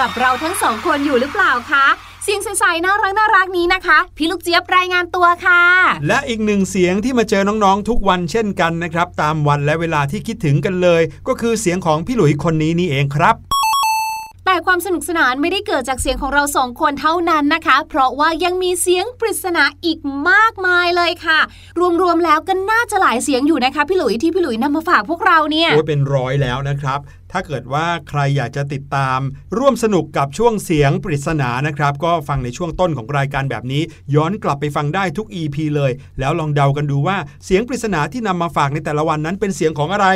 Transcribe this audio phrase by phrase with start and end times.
[0.00, 1.86] กับเราทั้งสองคนอยู่หรือเปล่าคะ
[2.24, 5.62] เสียงใสๆน่ารักน่ารักนี้นะคะ พี่ลูกเจี๊ยบรายงานตัวค่ะ
[6.06, 13.36] และอีกหนึ่งเสียงที่มาเจอน้องๆทุกวันเช่นกันนะครับ ตามวันและเวลาที่คิดถึงกันเลย ก็คือเสียงของพี่หลุยคนนี้นี่เองครับ
[14.48, 19.98] แต่ความสนุกสนานไม่ได้เกิดจากเสียงของเราสองคนเท่านั้นนะคะ เพราะว่ายังมีเสียงปริศนาอีก
[20.30, 21.40] มากมายเลยค่ะ
[22.02, 27.00] รวมๆแล้วก็น่าจะหลายเสียงอยู่นะคะพี่หลุยที่พี่หลุยนำมาฝากพวกเราเนี่ยโอ้ยเป็นร้อยแล้วนะครับ
[27.32, 29.20] ถ้าเกิดว่าใครอยากจะติดตาม
[29.58, 33.82] ร่วมสนุกกับช่วงเสียงปริศนานะครับ ก็ฟังในช่วงต้นของรายการแบบนี้
[34.14, 40.08] ย้อนกลับไปฟังได้ทุก EP เลย แล้วลองเดากันดูว่าเสียงปริศนาที่นำมาฝากในแต่ละวันนั้นเป็นเสียงของอะไร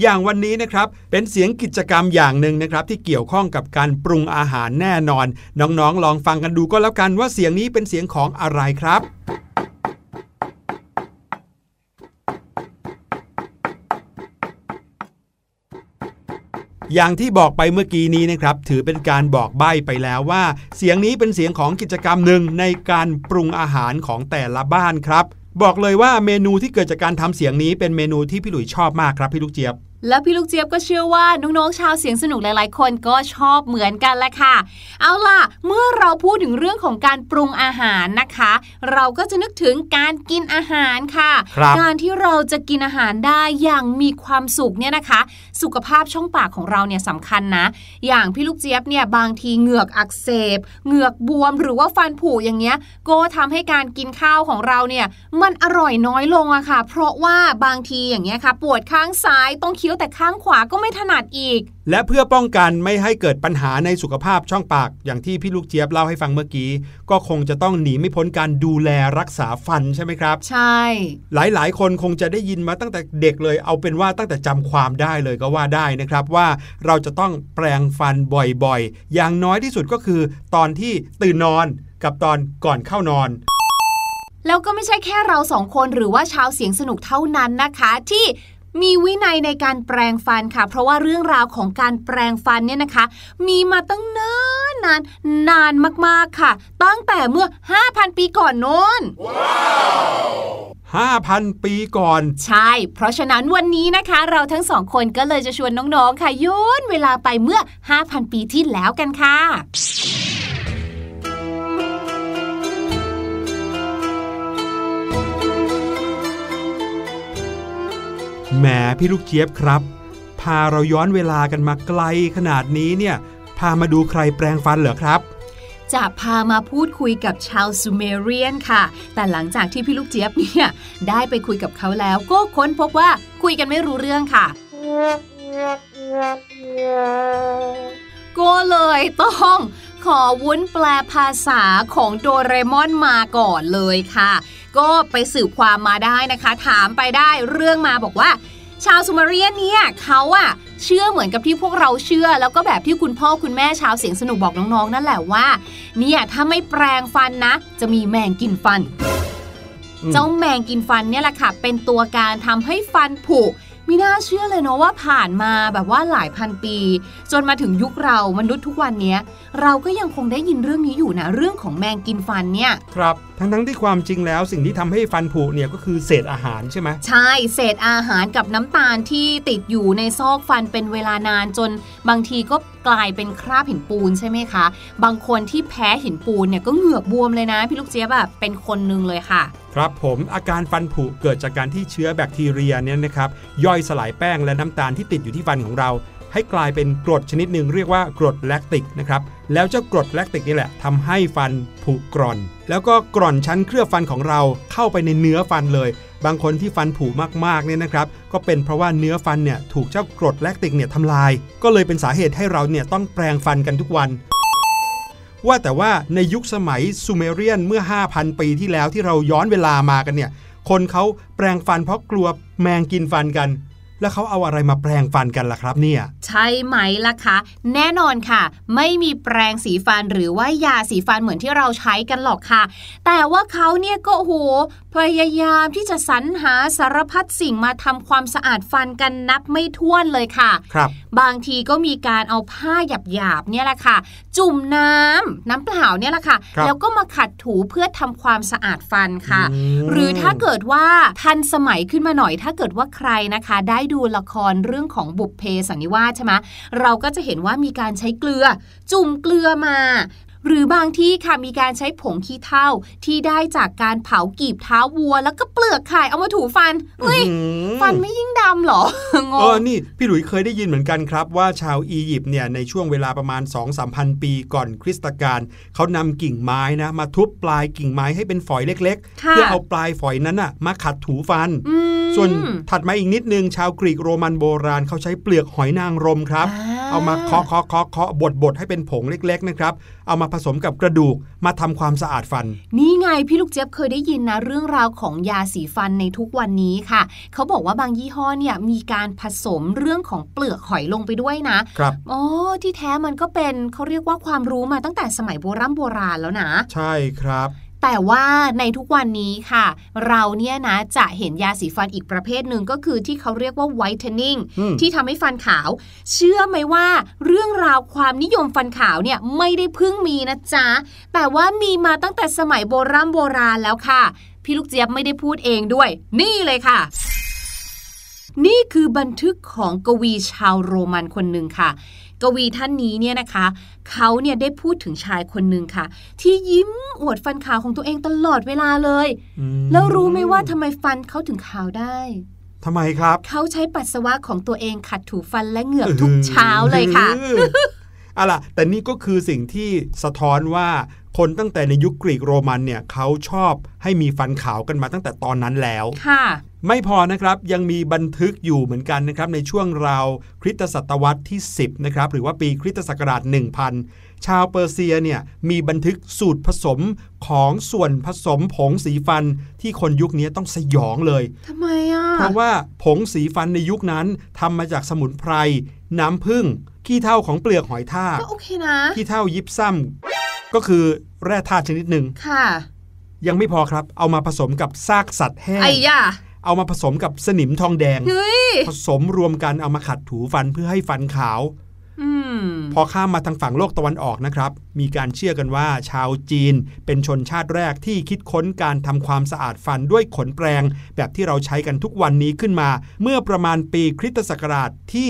[0.00, 5.26] อย่างวันนี้นะครับเป็นเสียงกิจกรรมอย่างหนึ่งนะครับที่เกี่ยวข้องกับการปรุงอาหารแน่นอน
[5.60, 9.02] น้องๆ ลองฟังกันดูก็แล้วกันว่าเสียงนี้เป็นเสียงของอะไรครับ
[16.94, 20.44] อย่างที่บอกไปเมื่อกี้นี้นะครับถือเป็นการบอกใบ้ไปแล้วว่า
[20.76, 25.24] เสียงนี้เป็นเสียงของกิจกรรมหนึ่งในการปรุงอาหารของแต่ละบ้านครับ
[25.62, 29.74] บอกเลยว่าเมนูที่เกิดจากการทำเสียงนี้เป็นเมนูที่พี่หลุยชอบมากครับพี่ลูกเจี๊ยบ
[30.08, 34.54] แล้วพี่ลูกเจี๊ยบก็เชื่อว่าน้องๆชาวเสียงสนุกหลายๆ คนก็ชอบเหมือนกันแหละค่ะ
[35.00, 38.52] เอาล่ะ เมื่อเราพูดถึงเรื่องของการปรุงอาหารนะคะ
[38.92, 45.20] เราก็จะนึกถึงการกินอาหารค่ะครับการที่เราจะกินอาหารได้อย่างมีความสุขเนี่ยนะคะ
[45.62, 47.66] สุขภาพช่องปากของเราเนี่ยสำคัญนะ
[48.06, 52.76] อย่างพี่ลูกเจี๊ยบเนี่ยบางทีเหงือกอักเสบเหงือกบวมหรือว่าฟันผุอย่างเงี้ย
[53.08, 55.06] ก็ทำให้การกินข้าวของเราเนี่ย
[55.42, 61.60] มันอร่อยน้อยลงอะค่ะ เพราะว่าบางทีอย่างเงี้ยค่ะ ปวดข้างซ้ายต้องเคี้ยวแต่ข้างขวาก็ไม่ถนัดอีก
[61.90, 66.70] และเพื่อป้องกันไม่ให้เกิดปัญหาในสุขภาพช่องปาก อย่างที่พี่ลูกเจี๊ยบเล่าให้ฟังเมื่อกี้
[67.10, 70.80] ก็คงจะต้องหนีไม่พ้นการดูแลรักษาฟันใช่ไหมครับ ใช่
[71.34, 76.48] หลายๆ คนคงจะได้ยินมาตั้งแต่เด็กเลย เอาเป็นว่าตั้งแต่จำความได้เลยก็ว่าได้นะครับว่า
[76.86, 78.16] เราจะต้องแปรงฟัน
[78.64, 80.20] บ่อยๆ อย่างน้อยที่สุดก็คือ
[80.54, 80.92] ตอนที่
[81.22, 81.66] ตื่นนอน
[82.02, 83.30] กับตอนก่อนเข้านอน
[84.46, 88.24] แล้วก็ไม่ใช่แค่เราสองคนหรือว่าชาวเสียงสนุกเท่านั้นนะคะ ที่
[88.80, 93.04] มีวินัยในการแปรงฟันค่ะ เพราะว่าเรื่องราวของการแปรงฟันเนี่ยนะคะ
[93.46, 94.34] มีมาตั้งนา
[94.72, 95.00] นนาน
[95.48, 95.72] นาน
[96.06, 96.52] มากๆค่ะ
[96.84, 97.46] ตั้งแต่เมื่อ
[97.82, 99.02] 5,000 ปีก่อนโน้น
[100.92, 107.60] 5,000 ปีก่อน ใช่ เพราะฉะนั้นวันนี้นะคะ เราทั้งสองคนก็เลยจะชวนน้อง ๆ ค่ะย้อนเวลาไปเมื่อ
[107.96, 109.38] 5,000 ปีที่แล้วกันค่ะ
[118.54, 118.66] แหม
[118.98, 119.82] พี่ลูกเจี๊ยบครับ
[120.40, 122.02] พาเราย้อนเวลากันมาไกล
[122.36, 123.16] ขนาดนี้เนี่ย
[123.58, 125.20] พามาดูใครแปลงฟันเหรอครับ
[125.94, 128.82] จะพามาพูดคุยกับชาวซูเมเรียนค่ะ
[129.14, 130.66] แต่หลังจากที่พี่ลูกเจี๊ยบเนี่ย
[131.08, 133.10] ได้ไปคุยกับเขาแล้ว ก็ค้นพบว่า
[133.42, 134.46] คุยกันไม่รู้เรื่องค่ะ
[138.38, 139.58] ก็เลยต้อง
[140.06, 141.62] ขอวุ้นแปลภาษา
[141.94, 144.32] ของโดเรมอนมาก่อนเลยค่ะ
[144.78, 148.30] ก็ไปสืบความมาได้นะคะ ถามไปได้เรื่องมาบอกว่า
[148.84, 150.48] ชาวซูเมเรียนเนี่ยเขาอะ
[150.82, 155.46] เชื่อเหมือนกับที่พวกเราเชื่อ แล้วก็แบบที่คุณพ่อคุณแม่ชาวเสียงสนุกบอกน้องๆ นั่นแหละว่า
[155.98, 158.80] เนี่ยถ้าไม่แปรงฟันนะ จะมีแมงกินฟัน
[160.02, 163.42] อืมเจ้าแมงกินฟันเนี่ยแหละค่ะ เป็นตัวการทำให้ฟันผุ
[163.86, 166.76] ไม่น่าเชื่อเลยเนาะว่าผ่านมาแบบว่าหลายพันปี
[167.32, 169.18] จนมาถึงยุคเรามนุษย์ทุกวันเนี้ย
[169.60, 181.70] เราก็ยังคงได้ยินเรื่องนี้อยู่นะเรื่องของแมงกินฟันเนี่ยครับทั้งๆที่ความจริงแล้วสิ่งที่ทำให้ฟันผุเนี่ยก็คือเศษอาหารใช่ไหมใช่เศษอาหารกับน้ำตาลที่ติดอยู่ในซอกฟันเป็นเวลานานจน
[182.08, 182.56] บางทีก็
[182.88, 184.64] กลายเป็นคราบหินปูนใช่ไหมคะ
[185.04, 189.42] บางคนที่แพ้หินปูนเนี่ยก็เหงือกบวมเลยนะพี่ลูกเจี๊ยบแบบเป็นคนหนึงเลยค่ะ
[189.80, 193.30] ครับผมอาการฟันผุเกิดจากการที่เชื้อแบคทีเรียเนี่ยนะครับ
[193.64, 195.90] ย่อยสลายแป้งและน้ำตาลที่ติดอยู่ที่ฟันของเรา
[196.32, 201.52] ให้กลายเป็นกรดชนิดหนึ่งเรียกว่ากรดแลคติกนะครับแล้วเจ้ากรดแลคติกนี่แหละทำให้ฟัน
[201.84, 204.40] ผุกร่อน แล้วก็กร่อนชั้นเคลือบฟันของเรา
[204.72, 205.88] เข้าไปในเนื้อฟันเลย
[206.24, 207.06] บางคนที่ฟันผุ
[207.46, 214.10] มากๆเนี่ยนะครับก็เป็นเพราะว่าเนื้อฟันเนี่ยถูกเจ้ากรดแลคติกเนี่ยทำลาย ก็เลยเป็นสาเหตุให้เราเนี่ยต้องแปรงฟันกันทุกวัน
[215.46, 220.30] ว่าแต่ว่าในยุคสมัยซูเมเรียนเมื่อ 5,000 ปีที่แล้วที่เราย้อนเวลามากันเนี่ย
[220.68, 221.04] คนเขา
[221.36, 222.26] แปลงฟันเพราะกลัว
[222.62, 223.48] แมงกินฟันกัน
[224.00, 226.76] แล้วเขาเอาอะไรมาแปรงฟันกันล่ะครับเนี่ย ใช่ไหม
[227.06, 227.36] ล่ะคะ
[227.74, 228.42] แน่นอนค่ะ
[228.74, 232.62] ไม่มีแปรงสีฟันหรือว่ายาสีฟันเหมือนที่เราใช้กันหรอกค่ะ
[233.06, 234.34] แต่ว่าเขาเนี่ยก็โอ้โห
[234.96, 243.96] พยายามที่จะสรรหาสารพัดสิ่งมาทำความสะอาดฟันกันนับไม่ถ้วนเลยค่ะ ครับ บางทีก็มีการเอาผ้าหยาบๆเนี่ยแหละค่ะ
[244.36, 250.86] จุ่มน้ำน้ำเปล่าเนี่ยแหละค่ะครับแล้วก็มาขัดถูเพื่อทำความสะอาดฟันค่ะอืมหรือถ้าเกิดว่า
[251.22, 256.32] ทันสมัยขึ้นมาหน่อยถ้าเกิดว่าใครนะคะได้ดูละครเรื่องของบุพเพสันนิวาสใช่ไหม
[256.80, 258.44] เราก็จะเห็นว่ามีการใช้เกลือ
[258.90, 259.78] จุ่มเกลือมา
[260.46, 262.66] หรือบางที่ค่ะมีการใช้ผงขี้เถ้า
[263.04, 268.82] ที่ได้จากการเผากีบเท้าวัว แล้วก็เปลือกไข่เอามาถูฟันเฮ้ยอื้อหือฟันไม่ยิ่งดำเหรอ
[269.32, 275.40] งเอองนี่พี่หลุยเคยได้ยินเหมือนกันครับ ว่าชาวอียิปต์เนี่ยในช่วงเวลาประมาณ 2 3 0 0 0 ปีก่อนคริสตกาล
[275.74, 282.30] เขานำกิ่งไม้นะมาทุบปลายกิ่งไม้ให้เป็นฝอยเล็กๆค่ะเพื่อเอาปลายฝอยนั้นน่ะมาขัดถูฟันอืม ส่วน
[282.70, 289.74] ถัดมาอีกนิดนึง ชาวกรีกโรมันโบราณเขาใช้เปลือกหอยนางรมครับอ่าเอามาเคาะเคาะเคาะเคาะบดบดให้เป็นผงเล็ก ๆ นะครับ
[290.06, 292.46] เอามาผสมกับกระดูกมาทำความสะอาดฟัน
[292.78, 297.02] นี่ไงพี่ลูกเจี๊ยบเคยได้ยินนะเรื่องราวของยาสีฟันในทุกวันนี้ค่ะ
[297.34, 302.22] เขาบอกว่าบางยี่ห้อเนี่ยมีการผสมเรื่องของเปลือกหอยลงไปด้วยนะครับอ๋อ
[302.62, 307.48] ที่แท้มันก็เป็นเขาเรียกว่าความรู้มาตั้งแต่สมัยโบราณโบราณแล้วนะ ใช่ครับ
[307.88, 308.24] แต่ว่า
[308.58, 309.66] ในทุกวันนี้ค่ะ
[310.06, 315.68] เราเนี่ยนะจะเห็นยาสีฟันอีกประเภทหนึ่งก็คือที่เขาเรียกว่า whitening อืมที่ทำให้ฟันขาว
[316.12, 316.86] เชื่อไหมว่า
[317.24, 320.66] เรื่องราวความนิยมฟันขาวเนี่ยไม่ได้เพิ่งมีนะจ๊ะ
[321.14, 324.02] แต่ว่ามีมาตั้งแต่สมัยโบราณโบราณแล้วค่ะ
[324.44, 325.88] พี่ลูกเจี๊ยบไม่ได้พูดเองด้วย
[326.20, 326.78] นี่เลยค่ะ
[328.46, 331.70] นี่คือบันทึกของกวีชาวโรมันคนหนึ่งค่ะ
[332.22, 333.46] กวีท่านนี้เนี่ยนะคะ
[333.90, 335.84] เขาเนี่ยได้พูดถึงชายคนหนึ่งค่ะ
[336.20, 336.70] ที่ยิ้ม
[337.02, 339.08] อวดฟันขาวของตัวเองตลอดเวลาเลย
[339.40, 341.98] อืมแล้วรู้ไหมว่าทำไมฟันเขาถึงขาวได้
[342.64, 347.38] ทำไมครับ เขาใช้ปัสสาวะของตัวเองขัดถูฟันและเหงือกทุกเช้าเลยค่ะออ
[348.18, 349.70] อะล่ะแต่นี่ก็คือสิ่งที่
[350.02, 350.68] สะท้อนว่า
[351.18, 356.24] คนตั้งแต่ในยุคกรีกโรมันเนี่ยเขาชอบให้มีฟันขาวกันมาตั้งแต่ตอนนั้นแล้ว ค่ะ
[356.68, 360.06] ไม่พอนะครับยังมีบันทึกอยู่เหมือนกันนะครับในช่วงราว
[360.42, 363.22] คริสตศตวรรษที่ 10นะครับหรือว่าปีคริสตศักราช
[363.72, 365.20] 1000 ชาวเปอร์เซียเนี่ย
[365.50, 366.80] มีบันทึกสูตรผสม
[367.26, 369.24] ของส่วนผสมผงสีฟัน
[369.60, 372.50] ที่คนยุคนี้ต้องสยองเลยทำไมอะเพราะว่า
[372.84, 374.06] ผงสีฟันในยุคนั้น
[374.40, 375.32] ทำมาจากสมุนไพร
[375.98, 376.44] น้ำผึ้ง
[376.86, 380.84] ขี้เถ้าของเปลือกหอยทากก็โอเคนะขี้เถ้ายิบซ้ำก็คือ
[381.24, 382.44] แร่ธาตุชนิดหนึ่งค่ะ
[383.26, 386.00] ยังไม่พอครับเอามาผสมกับซากสัตว์แห้งไอ้ย่า
[386.46, 391.40] เอามาผสมกับสนิมทองแดงเฮ้ยผสมรวมกันเอามาขัดถูฟันเพื่อให้ฟันขาว
[392.00, 392.42] อืม
[392.78, 396.54] พอข้ามมาทางฝั่งโลกตะวันออกนะครับ มีการเชื่อกันว่า ชาวจีน
[396.86, 400.62] เป็นชนชาติแรกที่คิดค้นการทำความสะอาดฟันด้วยขนแปรง
[400.96, 402.70] แบบที่เราใช้กันทุกวันนี้ขึ้นมา
[403.02, 405.08] เมื่อประมาณปีคริสตศักราชที่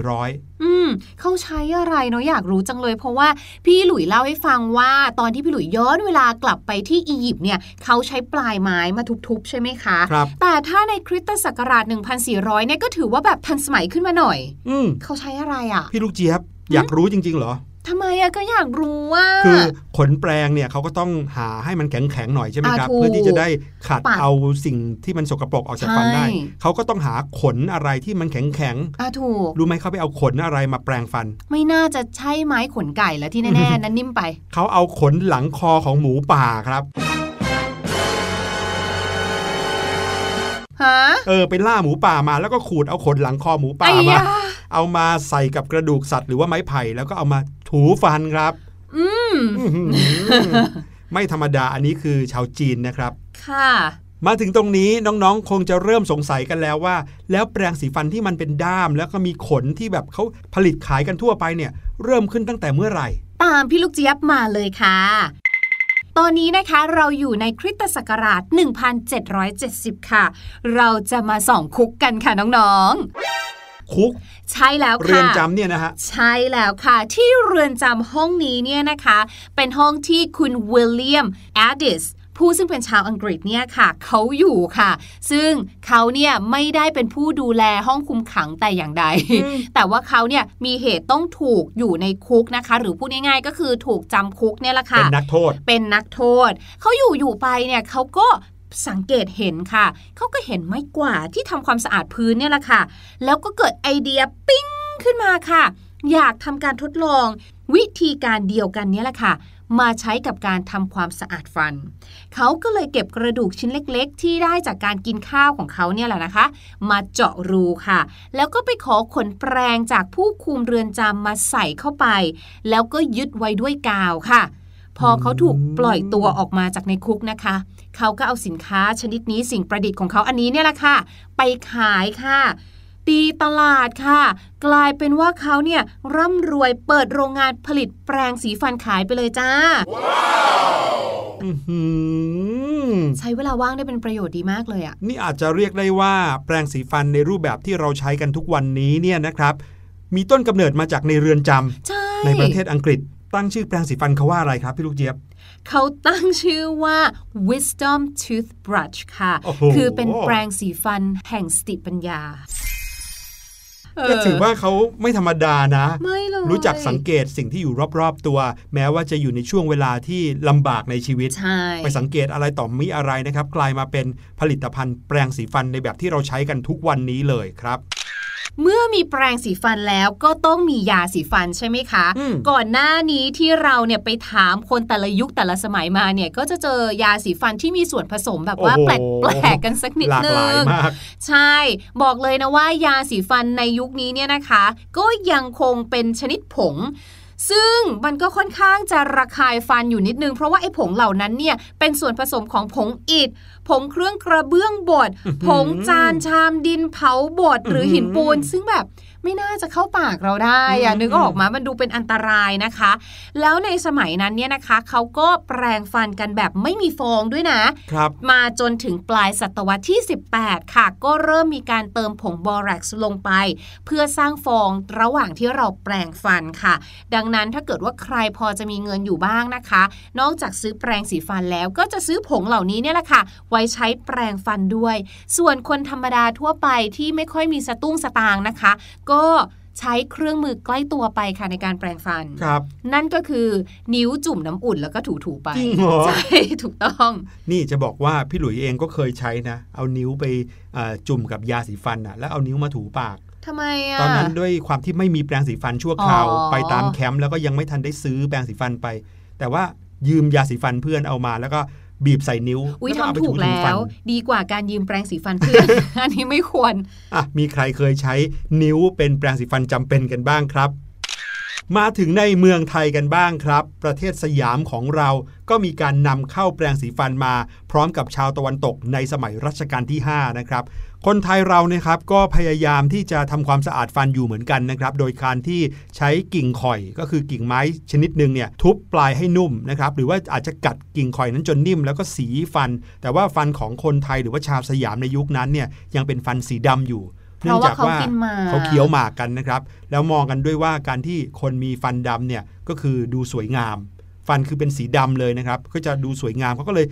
[0.00, 0.88] 1,400 อืม
[1.20, 3.28] เขาใช้อะไรเนาะอยากรู้จังเลย เพราะว่า
[3.64, 11.84] พี่หลุยเล่าให้ฟังว่า ตอนที่พี่หลุยย้อนเวลากลับไปที่อียิปต์เนี่ยเขาใช้ปลายไม้มาทุบๆใช่ไหมคะครับแต่ถ้าในคริสตศักราช
[12.26, 16.40] 1400เนี่ยก็ถือว่าแบบทันสมัยขึ้นมาหน่อย อืมเขาใช้อะไรอะ่ะ พี่ลูกเจี๊ยบ
[16.72, 17.54] อยากรู้จริง ๆ เหรอ
[17.90, 19.60] ทำไมอะก็อยากรู้ว่าคือ
[19.96, 23.48] ขนแปรงเนี่ยเขาก็ต้องหาให้มันแข็งๆหน่อยใช่ไหมครับอ่าถูกเพื่อที่จะได้
[23.88, 24.30] ขัดปัดเอา
[24.64, 34.22] สิ่งที่มันสกปรกออกจากฟันได้ใช่เขาก็ต้องหาขนอะไรที่มันแข็งอะถูกๆรู้ไหมเขาไปเอาขนอะไรมาแปรงฟัน ไม่น่าจะใช่ไม้ขนไก่แล้วที่แน่ๆนั้นนิ่มไป
[34.54, 36.82] เขาเอาขนหลังคอของหมูป่าครับ
[40.82, 44.24] ฮะเออไปล่าหมูป่ามาแล้วก็ขูดเอาขนหลังคอหมูป่าไอ้มายา
[44.74, 47.38] เอามาใส่กับกระดูกสัตว์หรือว่าไม้ไผ่ แล้วก็เอามา
[47.70, 48.52] ถูฟันครับ
[48.96, 49.82] อืมอื้อหื
[50.62, 50.64] อ
[51.12, 53.12] ไม่ธรรมดาอันนี้คือชาวจีนนะครับ
[53.46, 53.70] ค่ะ
[54.26, 56.96] มาถึงตรงนี้น้องๆ คงจะเริ่มสงสัยกันแล้วว่า
[57.32, 60.22] แล้วแปรงสีฟันที่มันเป็นด้าม แล้วก็มีขนที่แบบเขา
[60.54, 61.72] ผลิตขายกันทั่วไปเนี่ย
[62.04, 63.08] เริ่มขึ้นตั้งแต่เมื่อไหร่
[63.42, 64.98] ตามพี่ลูกเจี๊ยบมาเลยค่ะ
[66.18, 68.42] ตอนนี้นะคะเราอยู่ในคริสตศักราช
[69.26, 70.24] 1770 ค่ะ
[70.74, 72.94] เราจะมาส่องคุกกันค่ะน้อง
[73.94, 79.18] คุกๆใช่แล้วค่ะเรือนจำเนี่ยนะฮะใช่แล้วค่ะที่เรือนจำห้องนี้เนี่ยนะคะ
[79.56, 82.04] เป็นห้องที่คุณวิลเลียมแอดิส
[82.40, 84.90] ผู้ซึ่งเป็นชาวอังกฤษเนี่ยค่ะเขาอยู่ค่ะ
[85.30, 85.50] ซึ่ง
[85.86, 89.04] เขาเนี่ยไม่ได้เป็นผู้ดูแลห้องคุมขังแต่อย่างใด
[89.42, 96.50] อืมแต่ว่าเขาเนี่ยมีเหตุต้องถูกอยู่ในคุกนะคะ หรือพูดง่ายๆ ก็คือถูกจำคุกเนี่ยแหละเป็ค่ะนนักโทษเป็นนักโทษ
[96.80, 98.26] เขาอยู่อยู่ไปเนี่ยเขาก็
[98.88, 102.80] สังเกตเห็นค่ะ เขาก็เห็นไม้กวาดที่ทำความสะอาดพื้นเนี่ยแหละค่ะ
[103.24, 104.66] แล้วก็เกิดไอเดียปิ้ง
[105.04, 105.64] ขึ้นมาค่ะ
[106.12, 107.26] อยากทำการทดลอง
[107.74, 109.32] วิธีการเดียวกันเนี้แหละค่ะ
[109.80, 111.74] มาใช้กับการทำความสะอาดฟัน
[112.34, 116.46] เขาก็เลยเก็บกระดูกชิ้นเล็กๆ ที่ได้จากการกินข้าวของเขาเนี่ยแหละนะคะ
[116.90, 118.00] มาเจาะรูค่ะ
[118.36, 122.06] แล้วก็ไปขอขนแปรงจากผู้คุมเรือนจำมาใส่เข้าไป
[122.68, 124.42] แล้วก็ยึดไว้ด้วยกาวค่ะ
[124.98, 127.56] พอเขาถูกปล่อยตัวออกมาจากในคุกนะคะ
[127.96, 130.96] เขาก็เอาสินค้าชนิดนี้สิ่งประดิษฐ์ของเขาอันนี้เนี่ยแหละค่ะ
[131.36, 132.40] ไปขายค่ะ
[133.08, 134.20] ตีตลาดค่ะ
[134.66, 135.82] กลายเป็นว่าเขาเนี่ย
[136.16, 139.50] ร่ำรวยเปิดโรงงานผลิตแปรงสีฟันขายไปเลยจ้า
[141.42, 141.80] อื้อหื
[142.92, 146.14] อใช้เวลาว่างได้เป็นประโยชน์ดีมากเลยอะนี่อาจจะเรียกได้ว่า
[146.46, 149.54] แปรงสีฟันในรูปแบบที่เราใช้กันทุกวันนี้เนี่ยนะครับ
[150.14, 153.00] มีต้นกำเนิดมาจากในเรือนจำใช่ในประเทศอังกฤษ
[153.34, 155.16] ตั้งชื่อแปรงสีฟันเขาว่าอะไรครับพี่ลูกเจี๊ยบ
[155.68, 156.98] เขาตั้งชื่อว่า
[157.48, 162.22] wisdom toothbrush ค่ะโอ้โหคือเป็นแปรงสีฟันแห่งสติปัญญา
[164.06, 168.38] เก็ถือว่าเขาไม่ธรรมดานะไม่เลยรู้จักสังเกตสิ่งที่อยู่รอบๆตัว
[168.74, 174.06] แม้ว่าจะอยู่ในช่วงเวลาที่ลำบากในชีวิตใช่ไปสังเกตอะไรต่อมีอะไรนะครับ กลายมาเป็น
[174.40, 177.78] ผลิตภัณฑ์แปรงสีฟันในแบบที่เราใช้กันทุกวันนี้เลยครับ
[178.62, 190.90] เมื่อมีแปรงสีฟันแล้วก็ต้องมียาสีฟันใช่ไหมคะอืมก่อนหน้านี้ที่เราเนี่ยไปถามคนแต่ละยุคแต่ละสมัยมาเนี่ยก็จะเจอยาสีฟันที่มีส่วนผสมแบบว่าโอ้โหแปลกๆกันสักนิดหลากนึหลายงมาก
[191.26, 191.54] ใช่
[192.02, 194.64] บอกเลยนะว่ายาสีฟันในยุคนี้เนี่ยนะคะ
[194.98, 196.76] ก็ยังคงเป็นชนิดผง
[197.50, 203.28] ซึ่งมันก็ค่อนข้างจะระคายฟันอยู่นิดนึง เพราะว่าไอ้ผงเหล่านั้นเนี่ยเป็นส่วนผสมของผงอิฐ
[203.68, 205.10] ผงเครื่องกระเบื้องบด
[205.46, 208.84] ผงจานชามดินเผาบดหรือหินปูน ซึ่งแบบ
[209.26, 212.92] ไม่น่าจะเข้าปากเราได้อะอืมนึกออกมามันดูเป็นอันตรายนะคะ
[213.40, 217.60] แล้วในสมัยนั้นเนี่ยนะคะเขาก็แปรงฟันกันแบบไม่มีฟองด้วยนะ
[217.92, 220.00] ครับมาจนถึงปลายศตวรรษที่
[220.36, 223.30] 18 ค่ะ ก็เริ่มมีการเติมผงบอแร็กซ์ลงไป
[223.86, 226.74] เพื่อสร้างฟองระหว่างที่เราแปรงฟันค่ะ
[227.14, 229.82] ดังนั้นถ้าเกิดว่าใครพอจะมีเงินอยู่บ้างนะคะ
[230.20, 234.96] นอกจากซื้อแปรงสีฟันแล้วก็จะซื้อผงเหล่านี้เนี่ยแหละค่ะ ไว้ใช้แปรงฟันด้วย
[235.36, 238.72] ส่วนคนธรรมดาทั่วไปที่ไม่ค่อยมีสตุ้งสตางค์นะคะ
[239.10, 239.15] ก็
[239.80, 243.48] ใช้เครื่องมือใกล้ตัวไปค่ะในการแปรงฟัน ครับ นั่นก็คือ
[243.94, 247.10] นิ้วจุ่มน้ำอุ่นแล้วก็ถูๆไปจริงเหรอใช่ถูกต้อง
[247.50, 250.24] นี่จะบอกว่าพี่หลุยเองก็เคยใช้นะ เอานิ้วไป
[250.74, 258.86] เอ่อจุ่มกับยาสีฟันอะแล้วเอานิ้วมาถูปากทำไมอะตอนนั้นด้วยความที่ไม่มีแปรงสีฟันชั่วคราวอ๋อไปตามแคมป์แล้วก็ยังไม่ทันได้ซื้อแปรงสีฟันไป
[259.38, 259.62] แต่ว่า
[260.08, 261.60] ยืมยาสีฟันเพื่อนเอามาแล้วก็
[262.04, 263.78] บีบใส่นิ้วอุ้ยแล้วก็เอาไปทำถูกๆแล้ฟันว
[264.10, 265.66] ดีกว่าการยืมแปรงสีฟันเพื่อน
[266.00, 266.74] อันนี้ไม่ควร
[267.14, 268.14] อะมีใครเคยใช้
[268.62, 270.70] นิ้วเป็นแปรงสีฟันจำเป็นกันบ้างครับ
[271.76, 275.10] มาถึงในเมืองไทยกันบ้างครับ ประเทศสยามของเรา
[275.50, 277.34] ก็มีการนำเข้าแปรงสีฟันมา
[277.70, 280.64] พร้อมกับชาวตะวันตกในสมัยรัชกาลที่ 5 นะครับ
[281.06, 285.60] คนไทยเรานะครับก็พยายามที่จะทำความสะอาดฟันอยู่เหมือนกันนะครับ โดยการที่
[285.96, 287.60] ใช้กิ่งข่อย ก็คือกิ่งไม้
[287.92, 292.70] ชนิดหนึ่งเนี่ยทุบปลายให้นุ่มนะครับ หรือว่าอาจจะกัดกิ่งข่อยนั้นจนนิ่ม แล้วก็สีฟัน
[293.02, 297.04] แต่ว่าฟันของคนไทยหรือว่าชาวสยามในยุคนั้นเนี่ยยังเป็นฟันสีดำอยู่
[297.38, 303.76] เพราะว่าเขากินหมากเขาเคี้ยวหมากกันนะครับ แล้วมองกันด้วยว่าการที่คนมีฟันดำเนี่ยก็คือดูสวยงาม
[304.28, 306.86] ฟันคือเป็นสีดำเลยนะครับ ก็จะดูสวยงามเขาก็เลย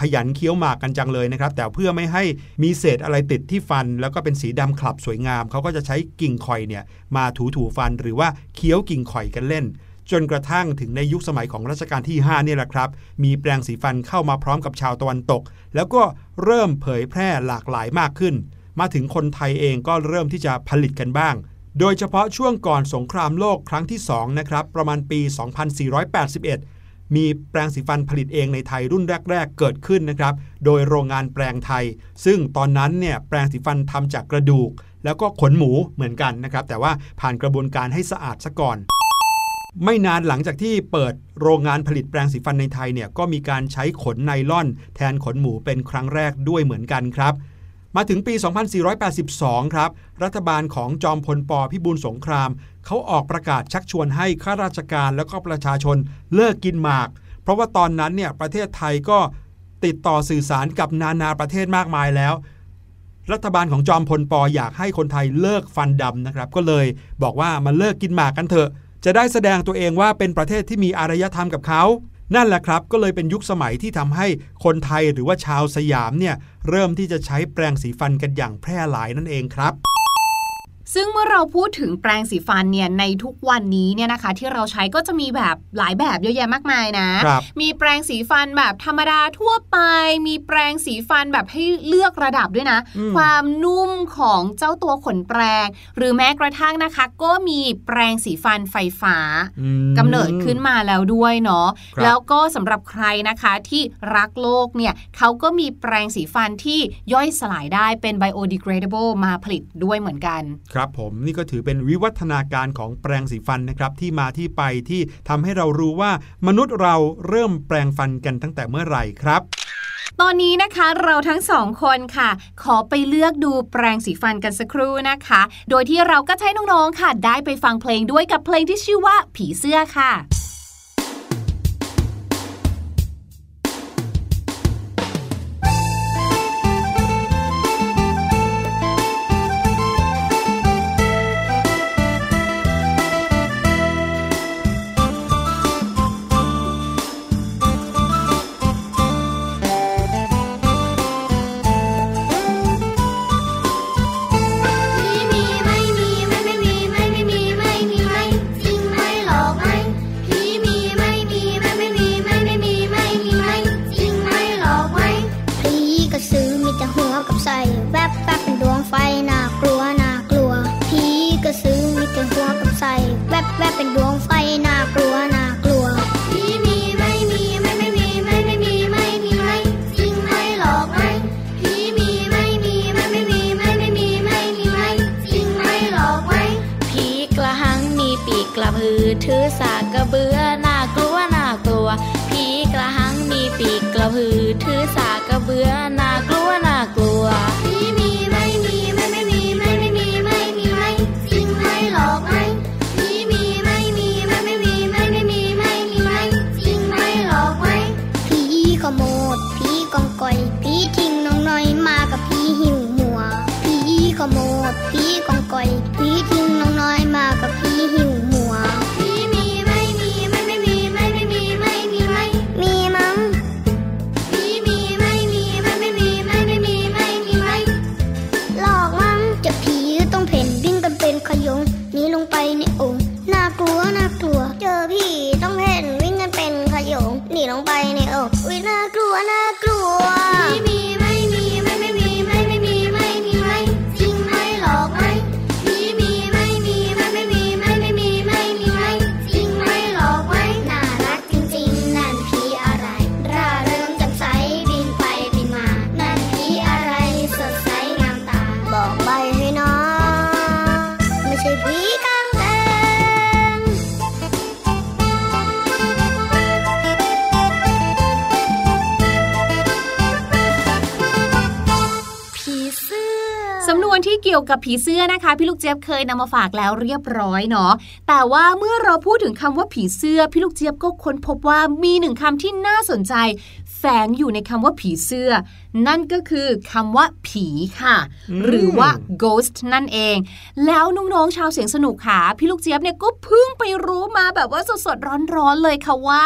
[0.00, 2.22] ขยันเคี้ยวหมากกันจังเลยนะครับ แต่เพื่อไม่ให้
[2.62, 6.84] มีเศษอะไรติดที่ฟัน แล้วก็เป็นสีดำขลับสวยงามเขาก็จะใช้กิ่งข่อยเนี่ย
[7.16, 9.64] มาถูถูๆฟันหรือว่าเคี้ยวกิ่งข่อยกันเล่น
[10.10, 12.88] จนกระทั่งถึงในยุคสมัยของรัชกาลที่5เนี่ยแหละครับ
[13.24, 15.42] มีแปรงสีฟันเข้ามาพร้อมกับชาวตะวันตก
[15.74, 16.02] แล้วก็
[16.44, 18.34] เริ่มเผยแพร่หลากหลายมากขึ้น
[18.80, 21.34] มาถึงคนไทยเองก็เริ่มที่จะผลิตกันบ้าง
[21.78, 25.20] โดยเฉพาะช่วงก่อนสงครามโลกครั้งที่ 2 นะครับ ประมาณปี
[26.16, 31.84] 2481 มีแปรงสีฟันผลิตเองในไทยรุ่นแรก ๆ เกิดขึ้นนะครับ โดยโรงงานแปรงไทย
[32.24, 34.70] ซึ่งตอนนั้นเนี่ยแปรงสีฟันทำจากกระดูก
[35.04, 38.78] แล้วก็ขนหมูเหมือนกันนะครับ แต่ว่าผ่านกระบวนการให้สะอาดซะก่อน
[39.84, 47.34] ไม่นานหลังจากที่เปิดโรงงานผลิตแปรงสีฟันในไทยเนี่ยก็มีการใช้ขนไนล่อน แทนขนหมูเป็นครั้งแรกด้วยเหมือนกันครับ
[48.00, 48.34] มาถึงปี
[49.04, 49.90] 2482 ครับ
[50.24, 52.50] รัฐบาลของจอมพลปพิบูลสงคราม
[52.86, 55.96] เขาออกประกาศชักชวนให้ข้าราชการแล้วก็ประชาชน
[56.34, 57.08] เลิกกินหมาก
[57.42, 59.18] เพราะว่าตอนนั้นเนี่ยประเทศไทยก็
[59.84, 62.34] ติดต่อสื่อสารกับนานาประเทศมากมายแล้ว
[63.32, 66.86] รัฐบาลของจอมพลปอยากให้คนไทยเลิกฟันดำนะครับ ก็เลย
[67.22, 68.68] บอกว่ามาเลิกกินหมากกันเถอะ
[69.04, 71.82] จะได้แสดงตัวเองว่าเป็นประเทศที่มีอารยธรรมกับเขา
[72.34, 74.26] นั่นแหละครับก็เลยเป็นยุคสมัยที่ทำให้
[74.64, 76.34] คนไทยหรือว่าชาวสยามเนี่ย
[76.68, 79.72] เริ่มที่จะใช้แปรงสีฟันกันอย่างแพร่หลายนั่นเองครับ
[80.94, 89.78] ซึ่งเมื่อเราพูดถึงแปรงสีฟันเนี่ยในทุกวันนี้เนี่ยนะคะ ที่เราใช้ก็จะมีแบบหลายแบบเยอะแยะมากมายนะครับมีแปรงสีฟันแบบธรรมดาทั่วไป
[90.26, 99.16] มีแปรงสีฟันแบบให้เลือกระดับด้วยนะอืมความนุ่มของเจ้าตัวขนแปรง หรือแม้กระทั่งนะคะ ก็มีแปรงสีฟันไฟฟ้า
[99.60, 103.82] อืมกำเนิดขึ้นมาแล้วด้วยเนาะครับแล้วก็สำหรับใครนะคะที่
[104.16, 106.80] รักโลกเนี่ยเขาก็มีแปรงสีฟันที่
[107.12, 110.44] ย่อยสลายได้เป็น biodegradable มาผลิตด้วยเหมือนกัน
[110.78, 116.12] ครับผมนี่ก็ถือเป็นวิวัฒนาการของแปรงสีฟันนะครับที่มาที่ไปที่ทำให้เรารู้ว่า
[116.46, 116.94] มนุษย์เรา
[117.28, 119.40] เริ่มแปรงฟันกันตั้งแต่เมื่อไหร่ครับ
[120.20, 122.30] ตอนนี้นะคะเราทั้งสองคนค่ะ
[122.62, 130.12] ขอไปเลือกดูแปรงสีฟันกันสักครู่นะคะ โดยที่เราก็ใช้น้องๆค่ะ ได้ไปฟังเพลงด้วยกับเพลงที่ชื่อว่าผีเสื้อค่ะ
[194.64, 196.07] ถือสากระเบือนา
[274.48, 277.72] กี่ยวกับผีเสื้อนะคะ พี่ลูกเจี๊ยบเคยนำมาฝากแล้วเรียบร้อยเนาะ
[278.08, 283.14] แต่ว่าเมื่อเราพูดถึงคำว่าผีเสื้อ พี่ลูกเจี๊ยบก็ค้นพบว่ามีหนึ่งคำที่น่าสนใจ
[283.78, 285.30] แฝงอยู่ในคำว่าผีเสื้อ
[285.86, 287.46] นั่นก็คือคำว่าผี
[287.80, 287.96] ค่ะ
[288.30, 288.90] อืมหรือว่า
[289.22, 290.16] ghost นั่นเอง
[290.66, 296.24] แล้วน้องๆชาวเสียงสนุกค่ะ พี่ลูกเจี๊ยบเนี่ยก็เพิ่งไปรู้มาแบบว่าสดๆร้อนๆเลยค่ะว่า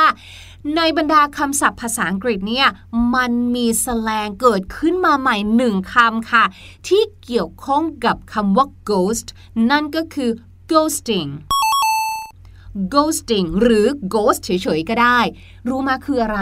[0.76, 2.68] ในบรรดาคำศัพท์ภาษาอังกฤษเนี่ย
[3.14, 6.44] มันมีสแลงเกิดขึ้นมาใหม่หนึ่งคำค่ะ
[6.88, 9.28] ที่เกี่ยวข้องกับคำว่า ghost
[9.70, 10.30] นั่นก็คือ
[10.72, 11.30] ghosting
[12.94, 15.20] ghosting หรือ ghost เฉยๆ ก็ได้
[15.68, 16.40] รู้มาคืออะไร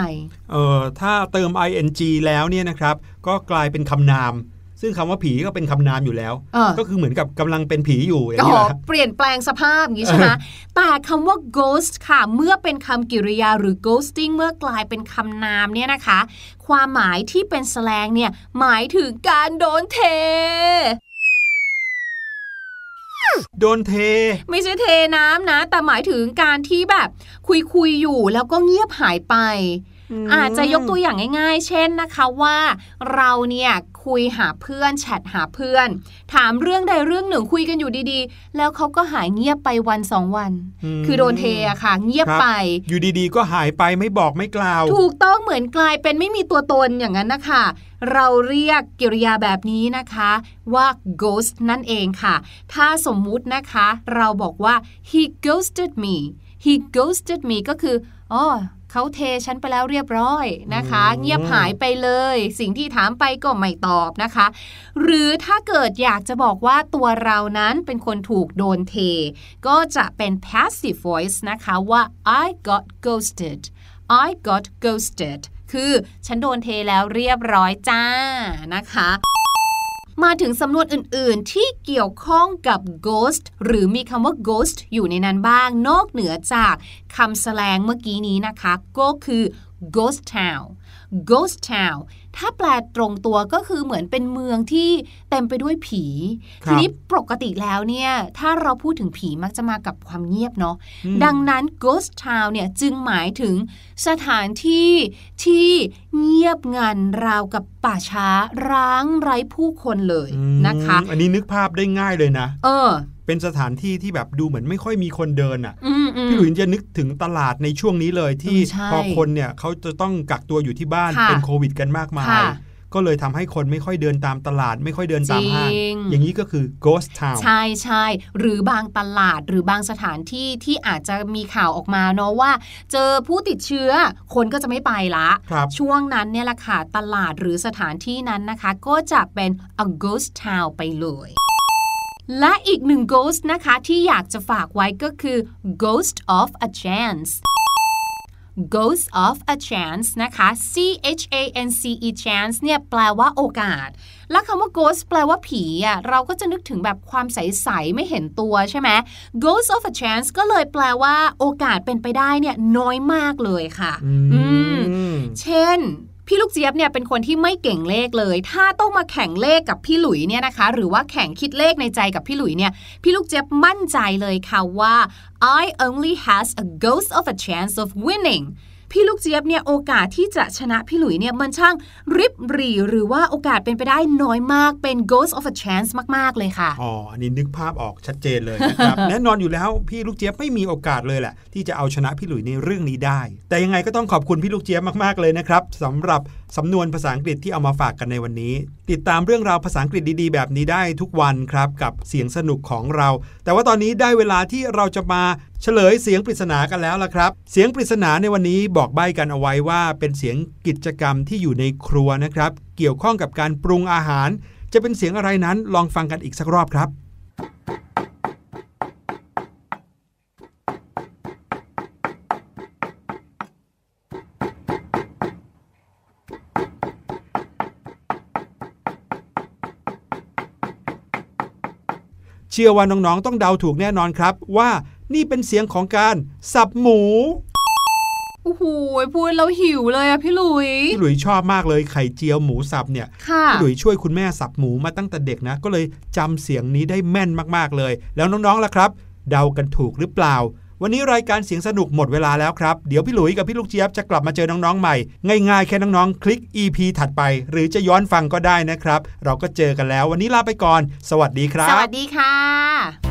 [0.51, 1.89] เออถ้าเติม ing
[2.25, 2.95] แล้วเนี่ยนะครับ
[3.27, 4.33] ก็กลายเป็นคำนาม
[4.81, 10.27] ซึ่งคำว่าผีก็เป็นคำนามอยู่แล้วเออก็คือเหมือนกับกำลังเป็นผีอยู่อย่างก็นี้แหละเปลี่ยนแปลงสภาพอย่างนี้ใช่ไหม
[10.75, 16.19] แต่คำว่า ghost ค่ะ เมื่อเป็นคำกริยาหรือ ghosting เมื่อกลายเป็นคำนามเนี่ยนะคะ
[16.67, 19.99] ความหมายที่เป็นแสลงเนี่ยหมายถึงการโดนเท
[23.59, 23.93] โดนเท
[24.49, 27.07] ไม่ใช่เทน้ำนะ แต่หมายถึงการที่แบบ
[27.47, 29.35] คุยคุยๆอยู่แล้วก็เงียบหายไป
[30.33, 32.57] อาจจะยกตัวอย่างง่าย ๆ เช่นนะคะว่า
[33.13, 33.71] เราเนี่ย
[34.05, 35.87] คุยหาเพื่อนแชทหาเพื่อน
[36.33, 40.51] ถามเรื่องใดเรื่องหนึ่งคุยกันอยู่ดีๆ แล้วเขาก็หายเงียบไปวันสองวัน
[41.01, 42.47] มคือโดนเทอะค่ะ เงียบครับไป
[42.89, 47.63] อยู่ดีๆ ก็หายไปไม่บอกไม่กล่าว ถูกต้องเหมือนกลายเป็นไม่มีตัวตนอย่างนั้นนะคะ
[48.11, 50.31] เราเรียกกิริยาแบบนี้นะคะ
[50.73, 50.87] ว่า
[51.21, 52.35] ghost นั่นเองค่ะ
[52.73, 54.75] ถ้าสมมุตินะคะ เราบอกว่า
[55.09, 56.15] he ghosted me
[56.65, 57.95] he ghosted me ก็คือ
[58.33, 58.45] อ๋อ
[58.91, 64.47] เขาเทฉันไปแล้วเรียบร้อยนะคะอืมเงียบหายไปเลย สิ่งที่ถามไปก็ไม่ตอบนะคะ
[65.01, 68.95] หรือถ้าเกิดอยากจะบอกว่าตัวเรานั้นเป็นคนถูกโดนเท
[69.67, 72.01] ก็จะเป็น passive voice นะคะว่า
[72.43, 73.61] I got ghosted
[74.25, 75.91] I got ghosted คือ
[76.25, 78.03] ฉันโดนเทแล้วเรียบร้อยจ้า
[78.75, 79.09] นะคะ
[80.23, 86.75] มาถึงสำนวนอื่นๆ ที่เกี่ยวข้องกับ ghost หรือมีคำว่า ghost อยู่ในนั้นบ้าง นอกเหนือจาก
[87.15, 89.43] คำแสลงเมื่อกี้นี้นะคะ ก็คือ
[89.95, 90.65] ghost town
[91.29, 91.99] ghost town
[92.37, 94.89] ถ้าแปลตรงตัวก็คือเหมือนเป็นเมืองที่
[95.29, 96.03] เต็มไปด้วยผี
[96.63, 103.55] ครับทีนี้ปกติแล้วเนี่ย ถ้าเราพูดถึงผีมักจะมากับความเงียบเนาะอืมดังนั้น ghost town เนี่ยจึงหมายถึง
[104.07, 104.91] สถานที่
[105.43, 105.69] ที่
[106.17, 108.27] เงียบงันราวกับป่าช้า
[108.69, 112.89] ร้างไร้ผู้คนเลยอืมนะคะ อันนี้นึกภาพได้ง่ายเลยนะ เออ
[113.25, 122.51] เป็นสถานที่ที่แบบดูเหมือนไม่ค่อยมีคนเดินอะอืมอืมพี่หลุยส์จะนึกถึงตลาดในช่วงนี้เลยที่เออใช่พอคนเนี่ยเขาจะต้องกักตัวอยู่ที่บ้านค่ะเป็นโควิดกันมากมายค่ะ
[122.95, 128.05] ก็เลยทำให้คนไม่ค่อยเดินตามตลาด ไม่ค่อยเดินตามห้างจริงอย่างนี้ก็คือ ghost town ใช่ใช่
[128.37, 132.51] หรือบางตลาดหรือบางสถานที่ที่อาจจะมีข่าวออกมาเนาะว่า
[132.91, 133.91] เจอผู้ติดเชื้อ
[134.35, 139.51] คนก็จะไม่ไปละครับช่วงนั้นเนี่ยแหละค่ะตลาดหรือสถานที่นั้นนะคะ ก็จะเป็น
[139.83, 141.29] a ghost town ไปเลย
[142.39, 145.37] และอีกหนึ่ง ghost นะคะที่อยากจะฝากไว้ก็คือ
[145.83, 147.31] ghost of a chance
[148.75, 150.73] ghost of a chance นะคะ C
[151.19, 153.89] H A N C E chance เนี่ยแปลว่าโอกาส
[154.31, 158.89] และคำว่า ghost แปลว่าผีอะเราก็จะนึกถึงแบบความใส ๆ ไม่เห็นตัวใช่ไหม
[159.43, 164.43] ghost of a chance ก็เลยแปลว่าโอกาสเป็นไปได้เนี่ยน้อยมากเลยค่ะอือื
[164.75, 164.79] ม
[165.13, 165.79] มเช่น
[166.10, 172.71] ผ พี่ลูกเจี๊ยบเนี่ยเป็นคนที่ไม่เก่งเลขเลย ถ้าต้องมาแข่งเลขกับพี่หลุยเนี่ยนะคะ หรือว่าแข่งคิดเลขในใจกับพี่หลุยเนี่ย
[173.03, 174.95] พี่ลูกเจี๊ยบมั่นใจเลยค่ะว่า
[175.61, 178.45] I only has a ghost of a chance of winning
[178.91, 181.75] พี่ลูกเจี๊ยบเนี่ยโอกาสที่จะชนะพี่หลุยเนี่ยมันช่าง
[182.17, 196.21] ริบหรี่หรือว่าโอกาสเป็นไปได้น้อยมากเป็น ghost of a chance มาก ๆ เลยค่ะ อ๋อ อันนี้นึกภาพออกชัดเจนเลยนะครับ แน่นอนอยู่แล้วพี่ลูกเจี๊ยบไม่มีโอกาสเลยแหละ ที่จะเอาชนะพี่หลุยในเรื่องนี้ได้ แต่ยังไงก็ต้องขอบคุณพี่ลูกเจี๊ยบมาก ๆ เลยนะครับสำหรับ
[196.57, 198.53] สำนวนภาษาอังกฤษที่เอามาฝากกันในวันนี้
[198.91, 203.09] ติดตามเรื่องราวภาษาอังกฤษดีๆ แบบนี้ได้ทุกวันครับกับเสียงสนุกของเรา
[203.43, 205.23] แต่ว่าตอนนี้ได้เวลาที่เราจะมา
[205.63, 214.29] เฉลยเสียงปริศนากันแล้วล่ะครับ เสียงปริศนาในวันนี้บอกใบ้กันเอาไว้ว่า เป็นเสียงกิจกรรมที่อยู่ในครัวนะครับ เกี่ยวข้องกับการปรุงอาหาร
[214.73, 216.89] จะเป็นเสียงอะไรนั้นลองฟังกันอีกสักรอบครับ
[232.51, 234.69] เชื่อว่าน้องๆ ต้องเดาถูกแน่นอนครับ ว่า
[235.15, 236.15] นี่เป็นเสียงของการ
[236.53, 237.01] สับหมู
[238.43, 238.63] โอ้โห
[239.15, 245.85] พูดแล้วหิวเลยอะพี่หลุย พี่หลุยชอบมากเลยไข่เจียวหมูสับเนี่ยค่ะพี่หลุยช่วยคุณแม่สับหมูมาตั้งแต่เด็กนะ ก็เลย
[246.17, 248.89] จำเสียงนี้ได้แม่นมากๆเลย แล้วน้องๆล่ะครับ
[249.29, 250.37] เดากันถูกหรือเปล่า
[250.83, 254.95] วันนี้รายการเสียงสนุกหมดเวลาแล้วครับ เดี๋ยวพี่หลุยกับพี่ลูกเจี๊ยบจะกลับมาเจอน้องๆใหม่
[255.49, 257.21] ง่ายๆแค่น้องๆ คลิก EP ถัดไป
[257.51, 263.10] หรือจะย้อนฟังก็ได้นะครับ เราก็เจอกันแล้ว วันนี้ลาไปก่อน สวัสดีครับ สวัสดีค่ะ